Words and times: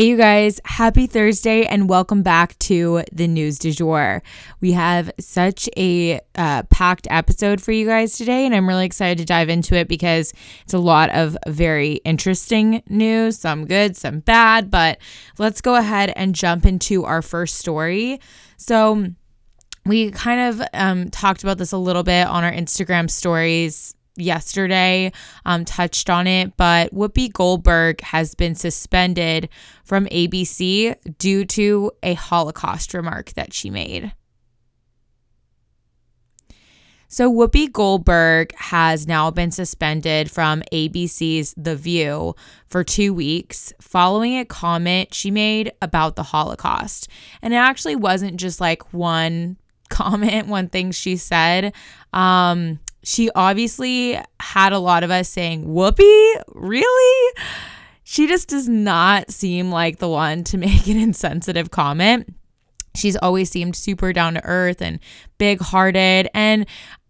Hey, 0.00 0.06
you 0.06 0.16
guys, 0.16 0.62
happy 0.64 1.06
Thursday 1.06 1.66
and 1.66 1.86
welcome 1.86 2.22
back 2.22 2.58
to 2.60 3.02
the 3.12 3.28
news 3.28 3.58
du 3.58 3.70
jour. 3.70 4.22
We 4.62 4.72
have 4.72 5.10
such 5.20 5.68
a 5.76 6.22
uh, 6.36 6.62
packed 6.70 7.06
episode 7.10 7.60
for 7.60 7.72
you 7.72 7.84
guys 7.84 8.16
today, 8.16 8.46
and 8.46 8.54
I'm 8.54 8.66
really 8.66 8.86
excited 8.86 9.18
to 9.18 9.26
dive 9.26 9.50
into 9.50 9.74
it 9.74 9.88
because 9.88 10.32
it's 10.62 10.72
a 10.72 10.78
lot 10.78 11.10
of 11.10 11.36
very 11.46 11.96
interesting 12.06 12.82
news, 12.88 13.38
some 13.38 13.66
good, 13.66 13.94
some 13.94 14.20
bad. 14.20 14.70
But 14.70 15.02
let's 15.36 15.60
go 15.60 15.74
ahead 15.74 16.14
and 16.16 16.34
jump 16.34 16.64
into 16.64 17.04
our 17.04 17.20
first 17.20 17.56
story. 17.56 18.20
So, 18.56 19.06
we 19.84 20.12
kind 20.12 20.40
of 20.40 20.66
um, 20.72 21.10
talked 21.10 21.42
about 21.42 21.58
this 21.58 21.72
a 21.72 21.78
little 21.78 22.04
bit 22.04 22.26
on 22.26 22.42
our 22.42 22.52
Instagram 22.52 23.10
stories 23.10 23.94
yesterday 24.20 25.12
um, 25.44 25.64
touched 25.64 26.10
on 26.10 26.26
it, 26.26 26.56
but 26.56 26.94
Whoopi 26.94 27.32
Goldberg 27.32 28.00
has 28.02 28.34
been 28.34 28.54
suspended 28.54 29.48
from 29.84 30.06
ABC 30.06 30.96
due 31.18 31.44
to 31.46 31.92
a 32.02 32.14
Holocaust 32.14 32.94
remark 32.94 33.32
that 33.32 33.52
she 33.52 33.70
made. 33.70 34.12
So, 37.12 37.28
Whoopi 37.28 37.72
Goldberg 37.72 38.54
has 38.54 39.08
now 39.08 39.32
been 39.32 39.50
suspended 39.50 40.30
from 40.30 40.62
ABC's 40.72 41.52
The 41.56 41.74
View 41.74 42.36
for 42.68 42.84
two 42.84 43.12
weeks 43.12 43.72
following 43.80 44.38
a 44.38 44.44
comment 44.44 45.12
she 45.12 45.32
made 45.32 45.72
about 45.82 46.14
the 46.14 46.22
Holocaust. 46.22 47.08
And 47.42 47.52
it 47.52 47.56
actually 47.56 47.96
wasn't 47.96 48.36
just 48.36 48.60
like 48.60 48.94
one 48.94 49.56
comment, 49.90 50.46
one 50.46 50.68
thing 50.68 50.92
she 50.92 51.16
said. 51.16 51.74
Um, 52.12 52.78
she 53.02 53.30
obviously 53.34 54.18
had 54.40 54.72
a 54.72 54.78
lot 54.78 55.02
of 55.04 55.10
us 55.10 55.28
saying, 55.28 55.66
Whoopi, 55.66 56.42
really? 56.48 57.34
She 58.04 58.26
just 58.26 58.48
does 58.48 58.68
not 58.68 59.30
seem 59.30 59.70
like 59.70 59.98
the 59.98 60.08
one 60.08 60.44
to 60.44 60.58
make 60.66 60.86
an 60.86 60.98
insensitive 60.98 61.70
comment. 61.70 62.34
She's 62.94 63.16
always 63.16 63.50
seemed 63.50 63.76
super 63.76 64.12
down 64.12 64.34
to 64.34 64.44
earth 64.44 64.82
and 64.82 64.98
big 65.38 65.60
hearted. 65.60 66.28
And 66.34 66.66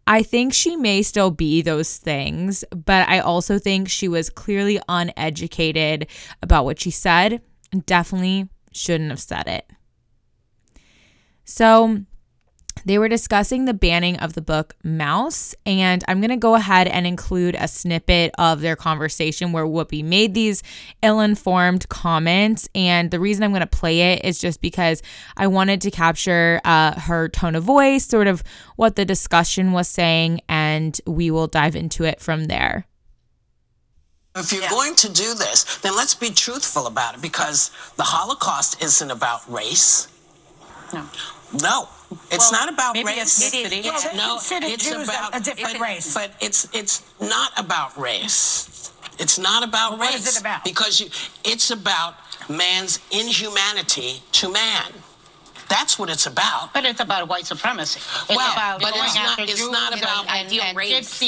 I 0.07 0.23
think 0.23 0.53
she 0.53 0.77
may 0.77 1.03
still 1.03 1.31
be 1.31 1.63
those 1.63 1.97
things, 1.97 2.65
but 2.71 3.09
I 3.09 3.21
also 3.21 3.59
think 3.59 3.89
she 3.89 4.09
was 4.09 4.29
clearly 4.29 4.81
uneducated 4.89 6.07
about 6.43 6.65
what 6.65 6.81
she 6.81 6.91
said. 6.91 7.41
And 7.73 7.87
definitely 7.87 8.49
shouldn't 8.73 9.11
have 9.11 9.21
said 9.21 9.47
it. 9.47 9.71
So, 11.45 12.05
they 12.85 12.99
were 12.99 13.09
discussing 13.09 13.65
the 13.65 13.75
banning 13.75 14.17
of 14.19 14.35
the 14.35 14.41
book 14.41 14.75
Maus. 14.85 15.55
and 15.67 16.05
I'm 16.09 16.21
going 16.21 16.31
to 16.31 16.37
go 16.37 16.55
ahead 16.55 16.89
and 16.89 17.07
include 17.07 17.57
a 17.59 17.69
snippet 17.69 18.33
of 18.39 18.61
their 18.61 18.77
conversation 18.77 19.53
where 19.53 19.67
Whoopi 19.67 20.05
made 20.05 20.35
these 20.35 20.63
ill 21.03 21.21
informed 21.21 21.89
comments. 21.89 22.69
And 22.75 23.11
the 23.11 23.21
reason 23.21 23.45
I'm 23.45 23.51
going 23.51 23.61
to 23.61 23.67
play 23.67 24.13
it 24.13 24.25
is 24.25 24.39
just 24.39 24.61
because 24.61 25.03
I 25.37 25.47
wanted 25.47 25.81
to 25.83 25.91
capture 25.91 26.61
uh, 26.65 26.99
her 27.01 27.29
tone 27.29 27.55
of 27.55 27.65
voice, 27.65 28.07
sort 28.07 28.27
of 28.27 28.43
what 28.77 28.97
the 28.97 29.05
discussion 29.05 29.73
was 29.73 29.89
saying, 29.89 30.41
and 30.49 30.99
we 31.07 31.31
will 31.31 31.47
dive 31.47 31.77
into 31.77 32.05
it 32.05 32.21
from 32.21 32.47
there. 32.47 32.87
If 34.37 34.53
you're 34.53 34.63
yeah. 34.63 34.71
going 34.71 34.95
to 34.97 35.13
do 35.13 35.35
this, 35.35 35.79
then 35.79 35.97
let's 35.97 36.15
be 36.15 36.31
truthful 36.31 36.87
about 36.87 37.17
it 37.17 37.23
because 37.23 37.71
the 37.97 38.05
Holocaust 38.05 38.81
isn't 38.81 39.11
about 39.11 39.51
race. 39.51 40.07
No. 40.93 41.05
No. 41.53 41.89
It's 42.31 42.51
well, 42.51 42.67
not 42.67 42.73
about 42.73 42.97
race. 42.97 43.55
It 43.55 43.73
is. 43.73 43.85
Yeah, 43.85 44.17
no, 44.17 44.39
it's 44.41 44.85
Jews 44.85 45.09
about 45.09 45.37
a 45.37 45.41
different 45.41 45.77
it, 45.77 45.81
race. 45.81 46.13
But 46.13 46.33
it's 46.41 46.69
it's 46.75 47.05
not 47.21 47.53
about 47.57 47.97
race. 47.97 48.91
It's 49.19 49.39
not 49.39 49.63
about 49.63 49.93
well, 49.93 50.01
race. 50.01 50.11
What 50.11 50.21
is 50.21 50.37
it 50.37 50.41
about? 50.41 50.65
Because 50.65 51.01
you, 51.01 51.07
it's 51.45 51.71
about 51.71 52.15
man's 52.49 52.99
inhumanity 53.13 54.23
to 54.33 54.51
man. 54.51 54.93
That's 55.71 56.01
what 56.01 56.11
it's 56.11 56.27
about. 56.27 56.75
But 56.75 56.85
it's 56.85 56.99
about 56.99 57.29
white 57.29 57.47
supremacy. 57.47 58.01
It's 58.01 58.37
well, 58.37 58.53
about 58.53 58.83
but 58.83 58.93
it's 58.93 59.15
not, 59.15 59.39
it's 59.39 59.61
Jews 59.61 59.71
not 59.71 59.97
about 59.97 60.29
ideal 60.29 60.65
race. 60.75 61.23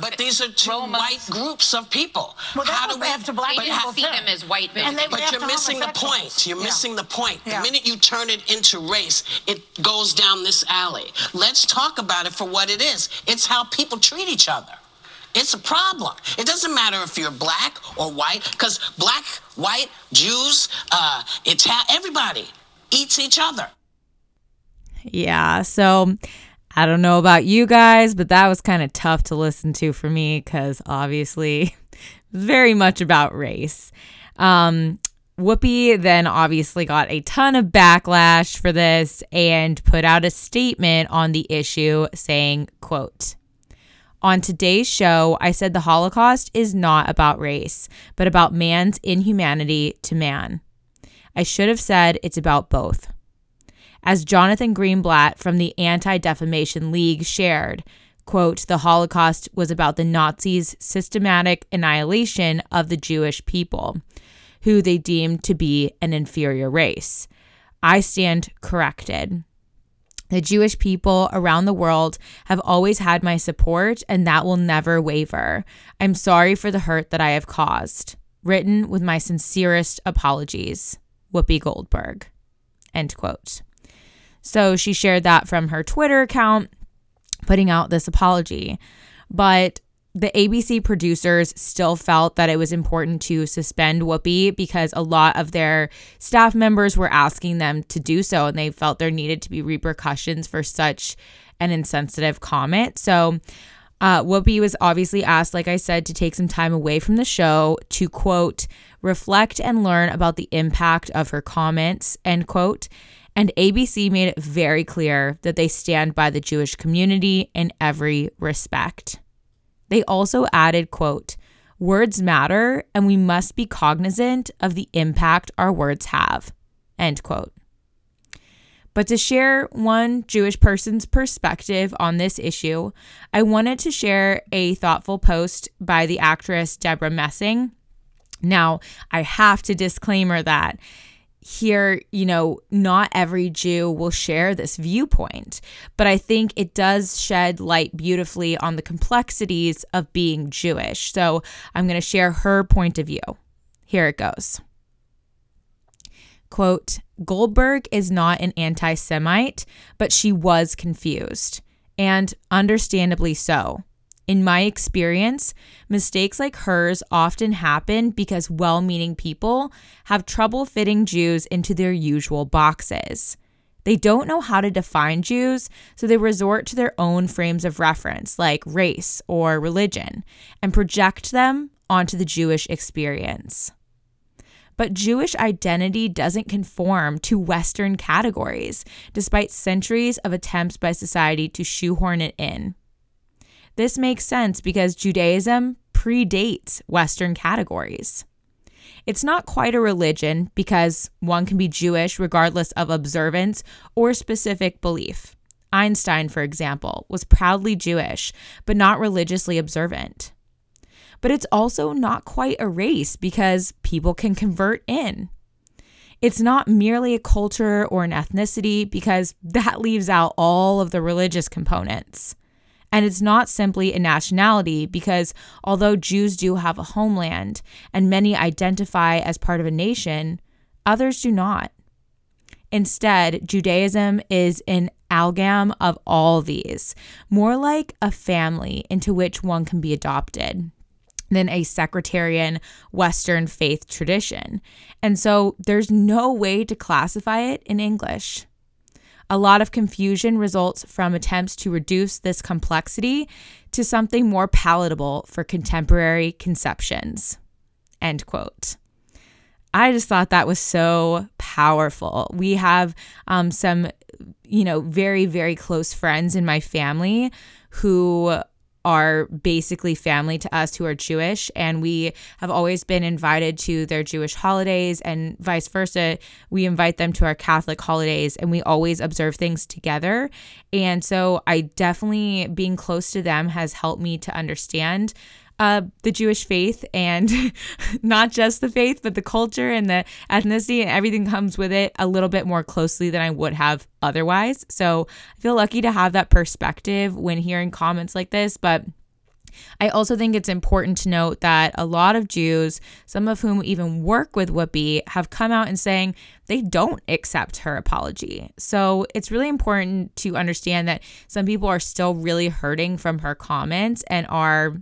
but 0.00 0.16
these 0.16 0.40
are 0.40 0.50
two 0.52 0.70
Roma. 0.70 0.98
white 0.98 1.18
groups 1.28 1.74
of 1.74 1.90
people. 1.90 2.36
Well, 2.54 2.64
How 2.64 2.86
do 2.86 3.00
we 3.00 3.08
have 3.08 3.24
to 3.24 3.32
black 3.32 3.56
people 3.56 3.92
see 3.92 4.02
them 4.02 4.24
as 4.28 4.48
white 4.48 4.72
men. 4.72 4.96
But 5.10 5.32
you're 5.32 5.46
missing 5.46 5.80
the 5.80 5.90
point. 5.94 6.46
You're 6.46 6.58
yeah. 6.58 6.64
missing 6.64 6.94
the 6.94 7.02
point. 7.02 7.40
Yeah. 7.44 7.58
The 7.58 7.64
minute 7.64 7.84
you 7.84 7.96
turn 7.96 8.30
it 8.30 8.48
into 8.52 8.78
race, 8.78 9.24
it 9.48 9.60
goes 9.82 10.14
down 10.14 10.44
this 10.44 10.64
alley. 10.68 11.10
Let's 11.34 11.66
talk 11.66 11.98
about 11.98 12.26
it 12.26 12.32
for 12.32 12.46
what 12.46 12.70
it 12.70 12.80
is. 12.80 13.08
It's 13.26 13.46
how 13.46 13.64
people 13.64 13.98
treat 13.98 14.28
each 14.28 14.48
other. 14.48 14.72
It's 15.34 15.54
a 15.54 15.58
problem. 15.58 16.14
It 16.38 16.46
doesn't 16.46 16.72
matter 16.72 16.98
if 17.02 17.18
you're 17.18 17.30
black 17.32 17.78
or 17.98 18.12
white, 18.12 18.46
because 18.52 18.78
black, 18.96 19.24
white, 19.56 19.88
Jews, 20.12 20.68
uh, 20.92 21.22
Italian, 21.46 21.86
everybody 21.90 22.46
eats 22.92 23.18
each 23.18 23.38
other. 23.40 23.68
Yeah. 25.04 25.62
So 25.62 26.16
I 26.74 26.86
don't 26.86 27.02
know 27.02 27.18
about 27.18 27.44
you 27.44 27.66
guys, 27.66 28.14
but 28.14 28.28
that 28.28 28.48
was 28.48 28.60
kind 28.60 28.82
of 28.82 28.92
tough 28.92 29.24
to 29.24 29.34
listen 29.34 29.72
to 29.74 29.92
for 29.92 30.08
me 30.08 30.38
because 30.38 30.80
obviously 30.86 31.74
very 32.32 32.74
much 32.74 33.00
about 33.00 33.36
race. 33.36 33.92
Um, 34.36 34.98
Whoopi 35.38 36.00
then 36.00 36.26
obviously 36.26 36.84
got 36.84 37.10
a 37.10 37.20
ton 37.22 37.56
of 37.56 37.66
backlash 37.66 38.58
for 38.58 38.70
this 38.70 39.22
and 39.32 39.82
put 39.84 40.04
out 40.04 40.24
a 40.24 40.30
statement 40.30 41.10
on 41.10 41.32
the 41.32 41.46
issue 41.50 42.06
saying, 42.14 42.68
quote, 42.80 43.34
on 44.20 44.40
today's 44.40 44.88
show, 44.88 45.36
I 45.40 45.50
said 45.50 45.72
the 45.72 45.80
Holocaust 45.80 46.50
is 46.54 46.74
not 46.74 47.10
about 47.10 47.40
race, 47.40 47.88
but 48.14 48.28
about 48.28 48.54
man's 48.54 48.98
inhumanity 49.02 49.96
to 50.02 50.14
man. 50.14 50.60
I 51.34 51.42
should 51.42 51.68
have 51.68 51.80
said 51.80 52.18
it's 52.22 52.36
about 52.36 52.70
both. 52.70 53.12
As 54.02 54.24
Jonathan 54.24 54.74
Greenblatt 54.74 55.38
from 55.38 55.58
the 55.58 55.76
Anti 55.78 56.18
Defamation 56.18 56.90
League 56.90 57.24
shared, 57.24 57.84
quote, 58.26 58.66
the 58.66 58.78
Holocaust 58.78 59.48
was 59.54 59.70
about 59.70 59.96
the 59.96 60.04
Nazis' 60.04 60.76
systematic 60.80 61.66
annihilation 61.70 62.62
of 62.72 62.88
the 62.88 62.96
Jewish 62.96 63.44
people, 63.46 63.96
who 64.62 64.82
they 64.82 64.98
deemed 64.98 65.44
to 65.44 65.54
be 65.54 65.92
an 66.00 66.12
inferior 66.12 66.68
race. 66.68 67.28
I 67.82 68.00
stand 68.00 68.48
corrected. 68.60 69.44
The 70.28 70.40
Jewish 70.40 70.78
people 70.78 71.28
around 71.32 71.66
the 71.66 71.74
world 71.74 72.16
have 72.46 72.60
always 72.64 73.00
had 73.00 73.22
my 73.22 73.36
support, 73.36 74.02
and 74.08 74.26
that 74.26 74.44
will 74.44 74.56
never 74.56 75.00
waver. 75.00 75.64
I'm 76.00 76.14
sorry 76.14 76.54
for 76.54 76.70
the 76.70 76.78
hurt 76.78 77.10
that 77.10 77.20
I 77.20 77.30
have 77.30 77.46
caused. 77.46 78.16
Written 78.42 78.88
with 78.88 79.02
my 79.02 79.18
sincerest 79.18 80.00
apologies. 80.06 80.98
Whoopi 81.32 81.60
Goldberg. 81.60 82.26
End 82.94 83.16
quote. 83.16 83.62
So 84.42 84.76
she 84.76 84.92
shared 84.92 85.22
that 85.22 85.48
from 85.48 85.68
her 85.68 85.82
Twitter 85.82 86.22
account, 86.22 86.70
putting 87.46 87.70
out 87.70 87.90
this 87.90 88.08
apology. 88.08 88.78
But 89.30 89.80
the 90.14 90.30
ABC 90.34 90.84
producers 90.84 91.54
still 91.56 91.96
felt 91.96 92.36
that 92.36 92.50
it 92.50 92.58
was 92.58 92.72
important 92.72 93.22
to 93.22 93.46
suspend 93.46 94.02
Whoopi 94.02 94.54
because 94.54 94.92
a 94.94 95.02
lot 95.02 95.36
of 95.36 95.52
their 95.52 95.88
staff 96.18 96.54
members 96.54 96.96
were 96.96 97.10
asking 97.10 97.58
them 97.58 97.82
to 97.84 97.98
do 97.98 98.22
so, 98.22 98.46
and 98.46 98.58
they 98.58 98.70
felt 98.70 98.98
there 98.98 99.10
needed 99.10 99.40
to 99.42 99.50
be 99.50 99.62
repercussions 99.62 100.46
for 100.46 100.62
such 100.62 101.16
an 101.60 101.70
insensitive 101.70 102.40
comment. 102.40 102.98
So, 102.98 103.40
uh, 104.02 104.24
Whoopi 104.24 104.60
was 104.60 104.74
obviously 104.80 105.22
asked, 105.22 105.54
like 105.54 105.68
I 105.68 105.76
said, 105.76 106.04
to 106.06 106.12
take 106.12 106.34
some 106.34 106.48
time 106.48 106.72
away 106.72 106.98
from 106.98 107.14
the 107.14 107.24
show 107.24 107.78
to 107.90 108.08
quote, 108.08 108.66
reflect 109.00 109.60
and 109.60 109.84
learn 109.84 110.08
about 110.08 110.34
the 110.34 110.48
impact 110.50 111.08
of 111.10 111.30
her 111.30 111.40
comments, 111.40 112.18
end 112.24 112.48
quote. 112.48 112.88
And 113.36 113.52
ABC 113.56 114.10
made 114.10 114.28
it 114.28 114.42
very 114.42 114.82
clear 114.82 115.38
that 115.42 115.54
they 115.54 115.68
stand 115.68 116.16
by 116.16 116.30
the 116.30 116.40
Jewish 116.40 116.74
community 116.74 117.50
in 117.54 117.72
every 117.80 118.30
respect. 118.40 119.20
They 119.88 120.02
also 120.02 120.46
added, 120.52 120.90
quote, 120.90 121.36
Words 121.78 122.20
matter, 122.20 122.84
and 122.94 123.06
we 123.06 123.16
must 123.16 123.54
be 123.54 123.66
cognizant 123.66 124.50
of 124.58 124.74
the 124.74 124.88
impact 124.92 125.52
our 125.56 125.72
words 125.72 126.06
have. 126.06 126.52
End 126.98 127.22
quote. 127.22 127.52
But 128.94 129.06
to 129.08 129.16
share 129.16 129.68
one 129.72 130.24
Jewish 130.26 130.58
person's 130.60 131.06
perspective 131.06 131.94
on 131.98 132.16
this 132.16 132.38
issue, 132.38 132.92
I 133.32 133.42
wanted 133.42 133.78
to 133.80 133.90
share 133.90 134.42
a 134.52 134.74
thoughtful 134.74 135.18
post 135.18 135.68
by 135.80 136.06
the 136.06 136.18
actress 136.18 136.76
Deborah 136.76 137.10
Messing. 137.10 137.72
Now, 138.42 138.80
I 139.10 139.22
have 139.22 139.62
to 139.62 139.74
disclaimer 139.74 140.42
that 140.42 140.78
here, 141.40 142.00
you 142.12 142.24
know, 142.24 142.60
not 142.70 143.08
every 143.12 143.50
Jew 143.50 143.90
will 143.90 144.10
share 144.10 144.54
this 144.54 144.76
viewpoint, 144.76 145.60
but 145.96 146.06
I 146.06 146.16
think 146.16 146.52
it 146.54 146.72
does 146.72 147.20
shed 147.20 147.58
light 147.58 147.96
beautifully 147.96 148.56
on 148.58 148.76
the 148.76 148.82
complexities 148.82 149.84
of 149.92 150.12
being 150.12 150.50
Jewish. 150.50 151.12
So 151.12 151.42
I'm 151.74 151.88
going 151.88 152.00
to 152.00 152.06
share 152.06 152.30
her 152.30 152.62
point 152.62 152.98
of 152.98 153.08
view. 153.08 153.20
Here 153.84 154.06
it 154.06 154.18
goes. 154.18 154.60
Quote 156.52 156.98
Goldberg 157.24 157.88
is 157.90 158.10
not 158.10 158.42
an 158.42 158.52
anti 158.58 158.92
Semite, 158.92 159.64
but 159.96 160.12
she 160.12 160.32
was 160.32 160.74
confused, 160.74 161.62
and 161.96 162.34
understandably 162.50 163.32
so. 163.32 163.84
In 164.28 164.44
my 164.44 164.60
experience, 164.60 165.54
mistakes 165.88 166.38
like 166.38 166.54
hers 166.56 167.02
often 167.10 167.52
happen 167.52 168.10
because 168.10 168.50
well 168.50 168.82
meaning 168.82 169.16
people 169.16 169.72
have 170.04 170.26
trouble 170.26 170.66
fitting 170.66 171.06
Jews 171.06 171.46
into 171.46 171.72
their 171.72 171.90
usual 171.90 172.44
boxes. 172.44 173.38
They 173.84 173.96
don't 173.96 174.28
know 174.28 174.42
how 174.42 174.60
to 174.60 174.70
define 174.70 175.22
Jews, 175.22 175.70
so 175.96 176.06
they 176.06 176.18
resort 176.18 176.66
to 176.66 176.76
their 176.76 176.92
own 176.98 177.28
frames 177.28 177.64
of 177.64 177.80
reference, 177.80 178.38
like 178.38 178.62
race 178.66 179.22
or 179.26 179.58
religion, 179.58 180.22
and 180.62 180.74
project 180.74 181.30
them 181.30 181.70
onto 181.88 182.18
the 182.18 182.26
Jewish 182.26 182.66
experience. 182.68 183.72
But 184.82 184.94
Jewish 184.94 185.36
identity 185.36 186.08
doesn't 186.08 186.48
conform 186.48 187.20
to 187.20 187.38
Western 187.38 187.94
categories, 187.94 188.84
despite 189.12 189.52
centuries 189.52 190.18
of 190.18 190.32
attempts 190.32 190.76
by 190.76 190.90
society 190.90 191.48
to 191.50 191.62
shoehorn 191.62 192.20
it 192.20 192.34
in. 192.36 192.74
This 193.76 193.96
makes 193.96 194.26
sense 194.26 194.60
because 194.60 194.96
Judaism 194.96 195.76
predates 195.92 196.82
Western 196.88 197.32
categories. 197.32 198.24
It's 199.06 199.22
not 199.22 199.46
quite 199.46 199.76
a 199.76 199.80
religion 199.80 200.50
because 200.56 201.10
one 201.20 201.46
can 201.46 201.56
be 201.56 201.68
Jewish 201.68 202.18
regardless 202.18 202.72
of 202.72 202.90
observance 202.90 203.62
or 203.94 204.12
specific 204.12 204.80
belief. 204.80 205.36
Einstein, 205.72 206.28
for 206.28 206.42
example, 206.42 207.06
was 207.08 207.22
proudly 207.22 207.76
Jewish, 207.76 208.32
but 208.66 208.76
not 208.76 208.98
religiously 208.98 209.58
observant. 209.58 210.32
But 211.22 211.30
it's 211.30 211.46
also 211.50 211.92
not 211.92 212.26
quite 212.26 212.56
a 212.58 212.68
race 212.68 213.16
because 213.16 213.72
people 213.82 214.12
can 214.12 214.34
convert 214.34 214.84
in. 214.86 215.30
It's 216.20 216.40
not 216.40 216.68
merely 216.68 217.14
a 217.14 217.20
culture 217.20 217.86
or 217.86 218.04
an 218.04 218.10
ethnicity 218.10 218.88
because 218.88 219.34
that 219.42 219.80
leaves 219.80 220.08
out 220.08 220.34
all 220.36 220.80
of 220.80 220.90
the 220.90 221.00
religious 221.00 221.48
components. 221.48 222.34
And 222.92 223.06
it's 223.06 223.22
not 223.22 223.48
simply 223.48 223.92
a 223.92 223.98
nationality 223.98 224.84
because 224.84 225.32
although 225.64 225.96
Jews 225.96 226.36
do 226.36 226.56
have 226.56 226.78
a 226.78 226.82
homeland 226.82 227.62
and 227.92 228.10
many 228.10 228.36
identify 228.36 229.18
as 229.18 229.38
part 229.38 229.60
of 229.60 229.66
a 229.66 229.70
nation, 229.70 230.40
others 230.84 231.22
do 231.22 231.32
not. 231.32 231.72
Instead, 232.70 233.46
Judaism 233.46 234.20
is 234.28 234.62
an 234.66 234.90
amalgam 235.10 235.74
of 235.80 235.98
all 236.06 236.42
these, 236.42 236.94
more 237.30 237.56
like 237.56 237.94
a 238.02 238.10
family 238.10 238.84
into 238.90 239.14
which 239.14 239.42
one 239.42 239.64
can 239.64 239.80
be 239.80 239.92
adopted 239.92 240.70
than 241.32 241.48
a 241.48 241.62
sectarian 241.62 242.60
Western 242.92 243.46
faith 243.46 243.88
tradition. 243.88 244.60
And 245.02 245.18
so 245.18 245.56
there's 245.58 245.90
no 245.90 246.32
way 246.32 246.64
to 246.64 246.74
classify 246.74 247.40
it 247.40 247.62
in 247.64 247.80
English. 247.80 248.46
A 249.30 249.38
lot 249.38 249.62
of 249.62 249.70
confusion 249.70 250.36
results 250.36 250.84
from 250.86 251.14
attempts 251.14 251.56
to 251.56 251.70
reduce 251.70 252.18
this 252.18 252.42
complexity 252.42 253.28
to 253.70 253.82
something 253.82 254.28
more 254.28 254.46
palatable 254.46 255.24
for 255.26 255.42
contemporary 255.42 256.32
conceptions. 256.32 257.38
End 258.00 258.26
quote. 258.26 258.76
I 259.72 259.92
just 259.92 260.06
thought 260.06 260.30
that 260.30 260.46
was 260.46 260.58
so 260.58 261.28
powerful. 261.38 262.30
We 262.34 262.54
have 262.54 262.94
um, 263.26 263.50
some, 263.50 263.88
you 264.44 264.64
know, 264.64 264.80
very, 264.80 265.24
very 265.24 265.54
close 265.54 265.94
friends 265.94 266.36
in 266.36 266.44
my 266.44 266.60
family 266.60 267.32
who 267.70 268.36
are 268.84 269.26
basically 269.26 269.94
family 269.94 270.38
to 270.38 270.54
us 270.54 270.74
who 270.74 270.84
are 270.84 270.94
Jewish, 270.94 271.50
and 271.54 271.82
we 271.82 272.12
have 272.38 272.50
always 272.50 272.84
been 272.84 273.02
invited 273.02 273.58
to 273.58 273.86
their 273.86 274.02
Jewish 274.02 274.34
holidays, 274.34 275.00
and 275.02 275.38
vice 275.38 275.68
versa. 275.68 276.18
We 276.50 276.64
invite 276.64 276.96
them 276.96 277.12
to 277.14 277.24
our 277.24 277.34
Catholic 277.34 277.80
holidays, 277.80 278.36
and 278.36 278.50
we 278.50 278.62
always 278.62 279.00
observe 279.00 279.36
things 279.36 279.66
together. 279.66 280.30
And 280.72 281.04
so, 281.04 281.42
I 281.46 281.62
definitely 281.62 282.48
being 282.48 282.76
close 282.76 283.10
to 283.12 283.22
them 283.22 283.48
has 283.48 283.72
helped 283.74 284.02
me 284.02 284.18
to 284.18 284.34
understand 284.34 285.14
uh, 285.62 285.82
the 286.02 286.10
Jewish 286.10 286.44
faith 286.44 286.84
and 286.92 287.30
not 288.02 288.32
just 288.32 288.60
the 288.60 288.68
faith, 288.68 288.98
but 289.00 289.14
the 289.14 289.22
culture 289.22 289.70
and 289.70 289.88
the 289.88 290.04
ethnicity 290.28 290.80
and 290.80 290.90
everything 290.90 291.24
comes 291.24 291.56
with 291.56 291.70
it 291.70 291.92
a 292.00 292.06
little 292.08 292.28
bit 292.28 292.48
more 292.48 292.64
closely 292.64 293.10
than 293.10 293.20
I 293.20 293.30
would 293.30 293.52
have 293.52 293.86
otherwise. 294.02 294.66
So 294.68 295.06
I 295.38 295.40
feel 295.40 295.54
lucky 295.54 295.80
to 295.82 295.92
have 295.92 296.14
that 296.14 296.30
perspective 296.30 297.16
when 297.16 297.38
hearing 297.38 297.70
comments 297.70 298.16
like 298.16 298.30
this, 298.30 298.56
but. 298.56 298.84
I 299.82 299.90
also 299.90 300.16
think 300.16 300.34
it's 300.34 300.48
important 300.48 300.96
to 300.98 301.10
note 301.10 301.42
that 301.42 301.74
a 301.76 301.84
lot 301.84 302.16
of 302.16 302.26
Jews, 302.26 302.80
some 303.04 303.28
of 303.28 303.42
whom 303.42 303.62
even 303.62 304.02
work 304.02 304.34
with 304.34 304.48
Whoopi, 304.48 305.06
have 305.08 305.28
come 305.28 305.52
out 305.52 305.68
and 305.68 305.78
saying 305.78 306.14
they 306.46 306.62
don't 306.62 307.02
accept 307.06 307.58
her 307.58 307.76
apology. 307.76 308.50
So 308.58 309.04
it's 309.14 309.30
really 309.30 309.50
important 309.50 310.16
to 310.16 310.36
understand 310.36 310.88
that 310.88 311.02
some 311.28 311.44
people 311.44 311.68
are 311.68 311.80
still 311.80 312.14
really 312.14 312.48
hurting 312.48 312.96
from 312.96 313.18
her 313.18 313.34
comments 313.34 314.02
and 314.08 314.26
are 314.30 314.78